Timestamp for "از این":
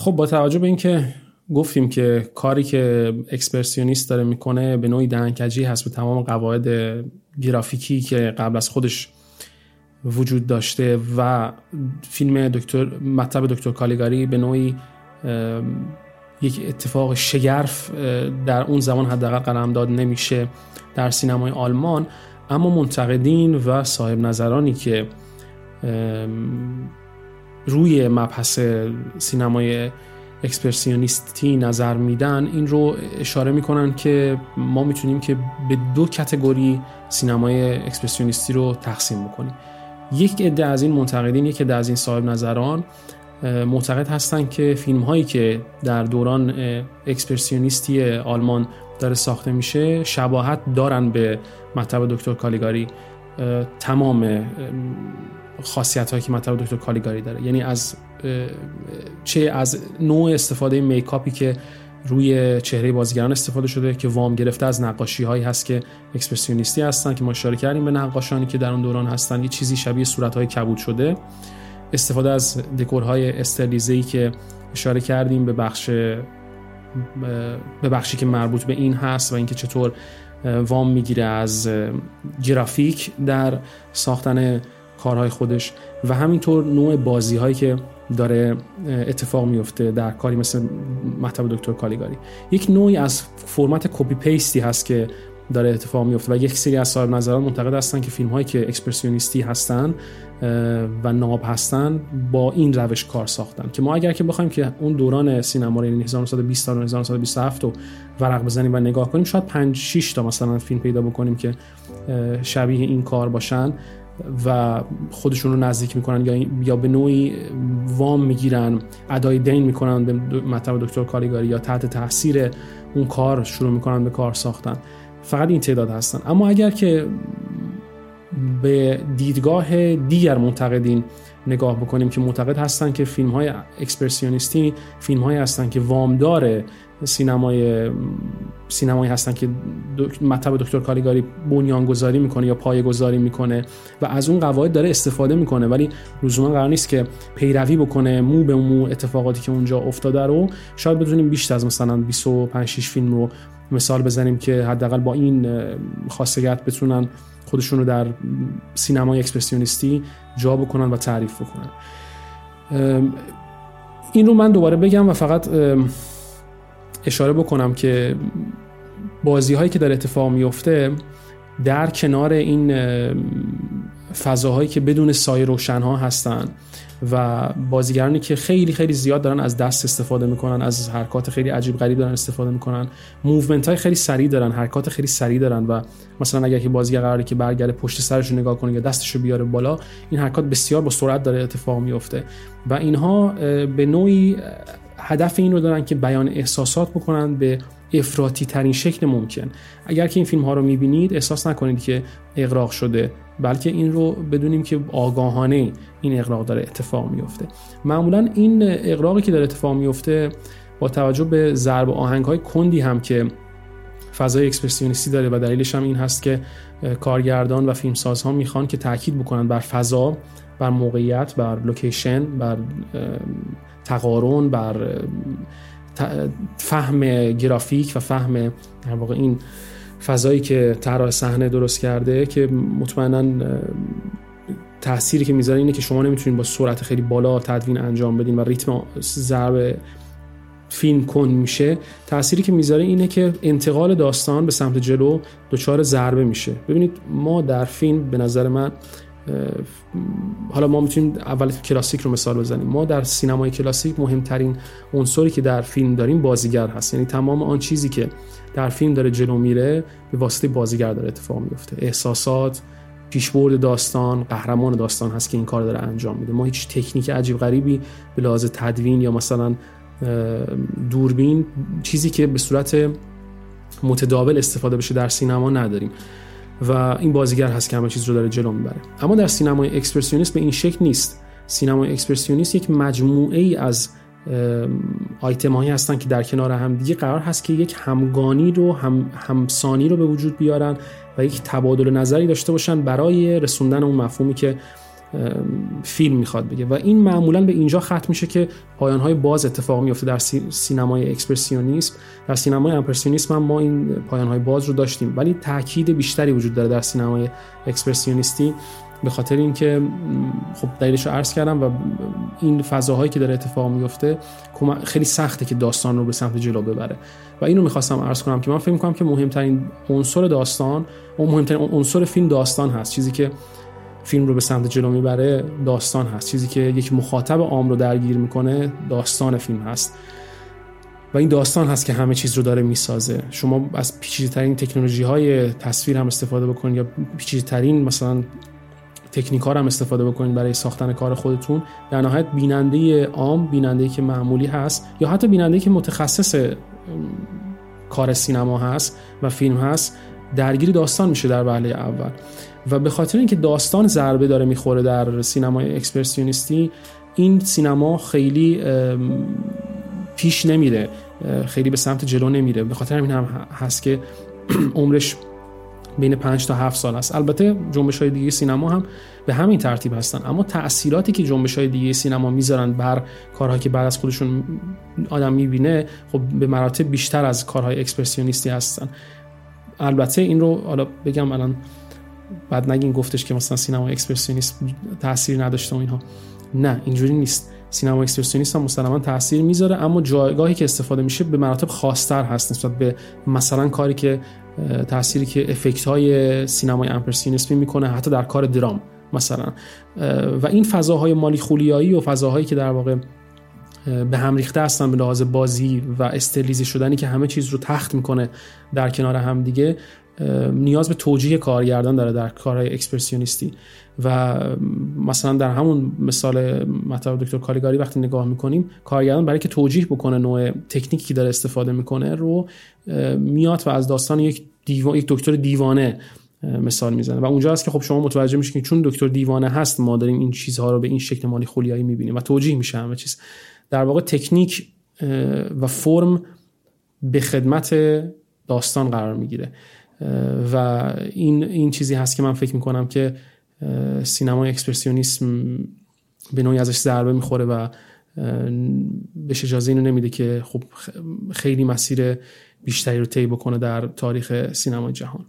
40.66-40.92, 41.74-41.96